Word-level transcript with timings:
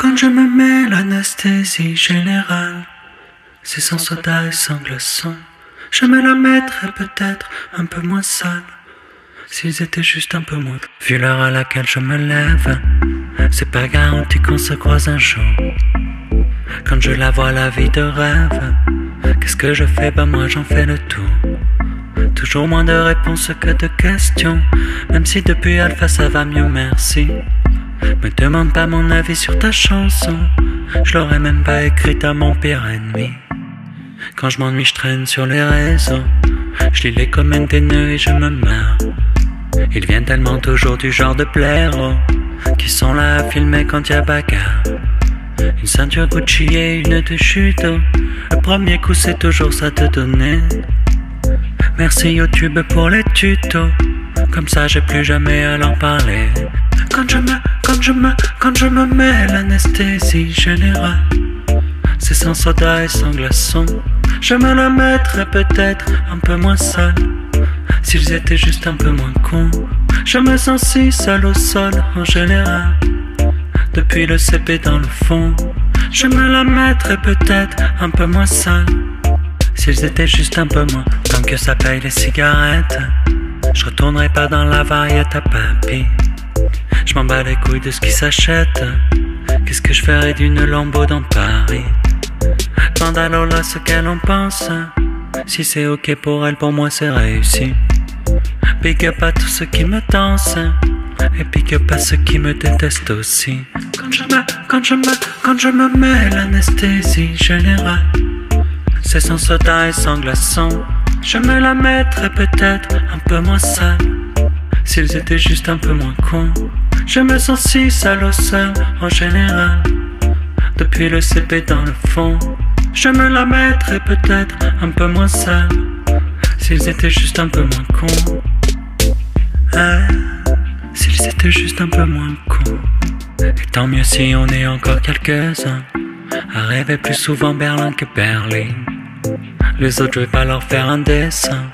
Quand 0.00 0.16
je 0.16 0.24
me 0.24 0.48
mets 0.48 0.88
l'anesthésie 0.88 1.94
générale, 1.94 2.86
c'est 3.62 3.82
sans 3.82 3.98
soda 3.98 4.46
et 4.46 4.50
sans 4.50 4.78
glaçon. 4.78 5.36
Je 5.90 6.06
me 6.06 6.22
la 6.22 6.34
mettrais 6.34 6.90
peut-être 6.92 7.50
un 7.76 7.84
peu 7.84 8.00
moins 8.00 8.22
sale, 8.22 8.62
s'ils 9.46 9.82
étaient 9.82 10.02
juste 10.02 10.34
un 10.34 10.40
peu 10.40 10.56
moins. 10.56 10.78
Vu 11.06 11.18
l'heure 11.18 11.42
à 11.42 11.50
laquelle 11.50 11.86
je 11.86 11.98
me 11.98 12.16
lève, 12.16 12.80
c'est 13.50 13.70
pas 13.70 13.88
garanti 13.88 14.40
qu'on 14.40 14.56
se 14.56 14.72
croise 14.72 15.06
un 15.06 15.18
jour. 15.18 15.44
Quand 16.86 16.98
je 16.98 17.10
la 17.10 17.30
vois 17.30 17.52
la 17.52 17.68
vie 17.68 17.90
de 17.90 18.00
rêve, 18.00 18.74
qu'est-ce 19.38 19.56
que 19.56 19.74
je 19.74 19.84
fais? 19.84 20.10
Bah 20.10 20.24
moi 20.24 20.48
j'en 20.48 20.64
fais 20.64 20.86
le 20.86 20.98
tour. 20.98 21.28
Toujours 22.34 22.66
moins 22.66 22.84
de 22.84 22.94
réponses 22.94 23.52
que 23.60 23.72
de 23.72 23.88
questions, 23.98 24.62
même 25.10 25.26
si 25.26 25.42
depuis 25.42 25.78
Alpha 25.78 26.08
ça 26.08 26.30
va 26.30 26.46
mieux, 26.46 26.70
merci. 26.70 27.28
Me 28.02 28.30
demande 28.36 28.72
pas 28.72 28.86
mon 28.86 29.10
avis 29.10 29.36
sur 29.36 29.58
ta 29.58 29.72
chanson, 29.72 30.36
je 31.04 31.18
l'aurais 31.18 31.38
même 31.38 31.62
pas 31.62 31.84
écrite 31.84 32.24
à 32.24 32.34
mon 32.34 32.54
pire 32.54 32.86
ennemi. 32.86 33.30
Quand 34.36 34.50
je 34.50 34.58
m'ennuie, 34.58 34.84
je 34.84 34.94
traîne 34.94 35.26
sur 35.26 35.46
les 35.46 35.62
réseaux, 35.62 36.24
je 36.92 37.02
lis 37.04 37.14
les 37.14 37.30
commentaires 37.30 37.82
et 37.82 38.18
je 38.18 38.30
me 38.30 38.50
meurs. 38.50 38.98
Ils 39.94 40.06
viennent 40.06 40.24
tellement 40.24 40.58
toujours 40.58 40.96
du 40.96 41.10
genre 41.10 41.34
de 41.34 41.44
plaire 41.44 41.92
qui 42.78 42.88
sont 42.88 43.14
là 43.14 43.36
à 43.36 43.44
filmer 43.44 43.84
quand 43.84 44.08
y 44.08 44.12
a 44.12 44.22
bagarre. 44.22 44.82
Une 45.58 45.86
ceinture 45.86 46.28
Gucci 46.28 46.64
et 46.74 46.98
une 46.98 47.20
de 47.20 47.36
judo. 47.36 47.98
Le 48.50 48.60
premier 48.60 48.98
coup, 48.98 49.14
c'est 49.14 49.38
toujours 49.38 49.72
ça 49.72 49.90
te 49.90 50.04
donner. 50.04 50.60
Merci 51.98 52.32
YouTube 52.32 52.78
pour 52.88 53.10
les 53.10 53.24
tutos. 53.34 53.90
Comme 54.50 54.68
ça, 54.68 54.86
j'ai 54.86 55.00
plus 55.00 55.24
jamais 55.24 55.64
à 55.64 55.76
l'en 55.76 55.94
parler. 55.94 56.48
Quand 57.12 57.28
je 57.28 57.38
me, 57.38 57.52
quand 57.82 58.02
je 58.02 58.12
me, 58.12 58.30
quand 58.60 58.78
je 58.78 58.86
me 58.86 59.06
mets 59.06 59.46
l'anesthésie 59.48 60.52
générale, 60.52 61.18
c'est 62.18 62.34
sans 62.34 62.54
soda 62.54 63.04
et 63.04 63.08
sans 63.08 63.30
glaçon. 63.30 63.86
Je 64.40 64.54
me 64.54 64.72
la 64.72 64.88
mettrais 64.88 65.46
peut-être 65.46 66.06
un 66.30 66.38
peu 66.38 66.56
moins 66.56 66.76
sale. 66.76 67.14
S'ils 68.02 68.32
étaient 68.32 68.56
juste 68.56 68.86
un 68.86 68.94
peu 68.94 69.10
moins 69.10 69.32
cons. 69.42 69.70
Je 70.24 70.38
me 70.38 70.56
sens 70.56 70.82
si 70.82 71.10
seul 71.10 71.44
au 71.46 71.54
sol 71.54 71.92
en 72.16 72.24
général. 72.24 72.94
Depuis 73.94 74.26
le 74.26 74.38
CP 74.38 74.78
dans 74.78 74.98
le 74.98 75.08
fond, 75.26 75.54
je 76.12 76.26
me 76.26 76.48
la 76.48 76.64
mettrais 76.64 77.18
peut-être 77.18 77.76
un 78.00 78.10
peu 78.10 78.26
moins 78.26 78.46
sale. 78.46 78.86
S'ils 79.74 80.04
étaient 80.04 80.26
juste 80.26 80.58
un 80.58 80.66
peu 80.66 80.86
moins, 80.92 81.04
tant 81.28 81.42
que 81.42 81.56
ça 81.56 81.74
paye 81.74 82.00
les 82.00 82.10
cigarettes, 82.10 82.98
je 83.74 83.86
retournerai 83.86 84.28
pas 84.28 84.46
dans 84.46 84.64
la 84.64 84.82
variette 84.82 85.34
à 85.34 85.40
papy. 85.40 86.06
Je 87.10 87.16
m'en 87.16 87.24
bats 87.24 87.42
les 87.42 87.56
couilles 87.56 87.80
de 87.80 87.90
ce 87.90 88.00
qui 88.00 88.12
s'achète. 88.12 88.84
Qu'est-ce 89.66 89.82
que 89.82 89.92
je 89.92 90.04
ferais 90.04 90.32
d'une 90.32 90.64
lambeau 90.64 91.06
dans 91.06 91.22
Paris? 91.22 91.82
Demande 92.94 93.18
à 93.18 93.28
Lola 93.28 93.64
ce 93.64 93.80
qu'elle 93.80 94.06
en 94.06 94.16
pense. 94.18 94.70
Si 95.44 95.64
c'est 95.64 95.86
ok 95.86 96.14
pour 96.22 96.46
elle, 96.46 96.54
pour 96.54 96.70
moi 96.72 96.88
c'est 96.88 97.10
réussi. 97.10 97.74
Big 98.80 99.04
up 99.04 99.20
à 99.24 99.32
tous 99.32 99.48
ceux 99.48 99.66
qui 99.66 99.84
me 99.84 100.00
dansent. 100.08 100.56
Et 101.36 101.42
big 101.42 101.74
up 101.74 101.90
à 101.90 101.98
ceux 101.98 102.18
qui 102.18 102.38
me 102.38 102.54
détestent 102.54 103.10
aussi. 103.10 103.58
Quand 103.98 104.12
je 104.12 104.22
me, 104.22 104.42
quand 104.68 104.84
je 104.84 104.94
me, 104.94 105.42
quand 105.42 105.58
je 105.58 105.68
me 105.68 105.88
mets 105.98 106.30
l'anesthésie 106.30 107.34
générale. 107.34 108.06
C'est 109.02 109.18
sans 109.18 109.36
soda 109.36 109.88
et 109.88 109.92
sans 109.92 110.20
glaçon. 110.20 110.68
Je 111.22 111.38
me 111.38 111.58
la 111.58 111.74
mettrais 111.74 112.30
peut-être 112.30 112.94
un 113.12 113.18
peu 113.26 113.40
moins 113.40 113.58
sale. 113.58 113.98
S'ils 114.84 115.16
étaient 115.16 115.38
juste 115.38 115.68
un 115.68 115.76
peu 115.76 115.92
moins 115.92 116.14
cons. 116.30 116.52
Je 117.12 117.18
me 117.18 117.38
sens 117.38 117.62
si 117.62 117.90
sale 117.90 118.22
au 118.22 118.30
sol 118.30 118.72
en 119.00 119.08
général. 119.08 119.82
Depuis 120.76 121.08
le 121.08 121.20
CP 121.20 121.62
dans 121.62 121.82
le 121.82 121.92
fond. 122.06 122.38
Je 122.94 123.08
me 123.08 123.26
la 123.28 123.44
mettrais 123.44 123.98
peut-être 123.98 124.56
un 124.80 124.90
peu 124.90 125.08
moins 125.08 125.26
sale. 125.26 125.70
S'ils 126.58 126.88
étaient 126.88 127.10
juste 127.10 127.40
un 127.40 127.48
peu 127.48 127.62
moins 127.62 127.84
cons. 127.98 128.40
Ah, 129.74 130.02
s'ils 130.94 131.26
étaient 131.26 131.50
juste 131.50 131.80
un 131.80 131.88
peu 131.88 132.04
moins 132.04 132.36
cons. 132.48 132.78
Et 133.42 133.66
tant 133.72 133.88
mieux 133.88 134.04
si 134.04 134.32
on 134.36 134.46
est 134.46 134.68
encore 134.68 135.00
quelques-uns. 135.00 135.82
À 136.54 136.62
rêver 136.62 136.96
plus 136.96 137.14
souvent 137.14 137.54
Berlin 137.54 137.92
que 137.92 138.04
Berlin. 138.14 138.68
Les 139.80 140.00
autres, 140.00 140.12
je 140.14 140.20
vais 140.20 140.26
pas 140.28 140.44
leur 140.44 140.62
faire 140.62 140.88
un 140.88 140.98
dessin. 140.98 141.72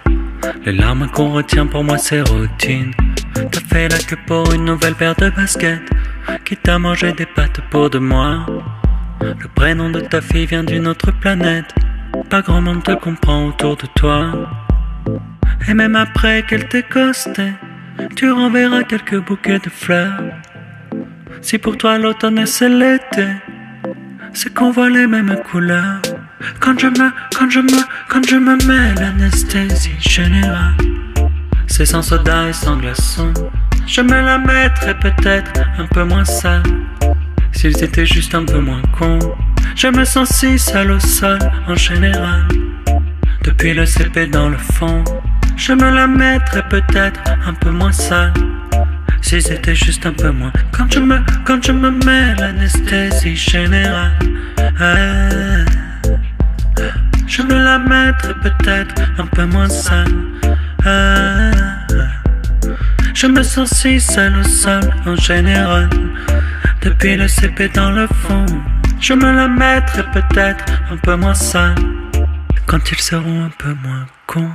Les 0.64 0.72
larmes 0.72 1.10
qu'on 1.12 1.28
retient 1.32 1.66
pour 1.66 1.84
moi, 1.84 1.98
c'est 1.98 2.22
routine. 2.22 2.92
La 3.78 3.98
queue 3.98 4.16
pour 4.26 4.54
une 4.54 4.64
nouvelle 4.64 4.94
paire 4.94 5.14
de 5.16 5.28
baskets. 5.28 5.82
Qui 6.46 6.56
t'a 6.56 6.78
mangé 6.78 7.12
des 7.12 7.26
pâtes 7.26 7.60
pour 7.70 7.90
deux 7.90 8.00
mois. 8.00 8.46
Le 9.20 9.48
prénom 9.54 9.90
de 9.90 10.00
ta 10.00 10.22
fille 10.22 10.46
vient 10.46 10.64
d'une 10.64 10.86
autre 10.86 11.12
planète. 11.20 11.74
Pas 12.30 12.40
grand 12.40 12.62
monde 12.62 12.82
te 12.82 12.92
comprend 12.92 13.44
autour 13.48 13.76
de 13.76 13.86
toi. 13.94 14.32
Et 15.68 15.74
même 15.74 15.94
après 15.94 16.42
qu'elle 16.44 16.66
t'ait 16.68 16.84
costé, 16.84 17.52
tu 18.16 18.32
renverras 18.32 18.82
quelques 18.84 19.22
bouquets 19.22 19.58
de 19.58 19.68
fleurs. 19.68 20.22
Si 21.42 21.58
pour 21.58 21.76
toi 21.76 21.98
l'automne 21.98 22.38
et 22.38 22.46
c'est 22.46 22.70
l'été, 22.70 23.28
c'est 24.32 24.54
qu'on 24.54 24.70
voit 24.70 24.88
les 24.88 25.06
mêmes 25.06 25.36
couleurs. 25.50 26.00
Quand 26.60 26.78
je 26.78 26.86
me, 26.86 27.10
quand 27.38 27.50
je 27.50 27.60
me, 27.60 27.82
quand 28.08 28.26
je 28.26 28.36
me 28.36 28.56
mets 28.66 28.94
l'anesthésie 28.94 30.00
générale, 30.00 30.76
c'est 31.66 31.86
sans 31.86 32.02
soda 32.02 32.48
et 32.48 32.54
sans 32.54 32.78
glaçon. 32.78 33.34
Je 33.86 34.00
me 34.00 34.20
la 34.20 34.38
mettrais 34.38 34.98
peut-être 34.98 35.52
un 35.78 35.86
peu 35.86 36.02
moins 36.02 36.24
sale. 36.24 36.62
S'ils 37.52 37.82
étaient 37.82 38.04
juste 38.04 38.34
un 38.34 38.44
peu 38.44 38.58
moins 38.58 38.82
cons. 38.98 39.18
Je 39.76 39.86
me 39.86 40.04
sens 40.04 40.28
si 40.30 40.58
sale 40.58 40.90
au 40.90 40.98
sol 40.98 41.38
en 41.68 41.76
général. 41.76 42.42
Depuis 43.44 43.74
le 43.74 43.86
CP 43.86 44.26
dans 44.26 44.48
le 44.48 44.58
fond, 44.58 45.04
je 45.56 45.72
me 45.72 45.88
la 45.94 46.08
mettrais 46.08 46.66
peut-être 46.68 47.20
un 47.46 47.54
peu 47.54 47.70
moins 47.70 47.92
sale. 47.92 48.32
S'ils 49.22 49.52
étaient 49.52 49.76
juste 49.76 50.04
un 50.04 50.12
peu 50.12 50.30
moins. 50.30 50.52
Quand 50.72 50.92
je 50.92 50.98
me, 50.98 51.20
quand 51.44 51.64
je 51.64 51.72
me 51.72 51.90
mets 51.90 52.34
l'anesthésie 52.34 53.36
générale. 53.36 54.12
je 57.26 57.42
me 57.42 57.54
la 57.54 57.78
mettrais 57.78 58.34
peut-être 58.42 58.94
un 59.18 59.26
peu 59.26 59.46
moins 59.46 59.68
sale. 59.68 60.10
Je 63.16 63.26
me 63.26 63.42
sens 63.42 63.70
si 63.70 63.98
sale 63.98 64.36
au 64.38 64.42
sol 64.42 64.82
en 65.06 65.16
général. 65.16 65.88
Depuis 66.82 67.16
le 67.16 67.26
CP 67.26 67.70
dans 67.70 67.90
le 67.90 68.06
fond, 68.06 68.44
je 69.00 69.14
me 69.14 69.32
la 69.32 69.48
mettrais 69.48 70.04
peut-être 70.12 70.64
un 70.90 70.98
peu 70.98 71.16
moins 71.16 71.34
sale. 71.34 71.76
Quand 72.66 72.90
ils 72.92 73.00
seront 73.00 73.44
un 73.44 73.52
peu 73.58 73.74
moins 73.82 74.06
cons. 74.26 74.50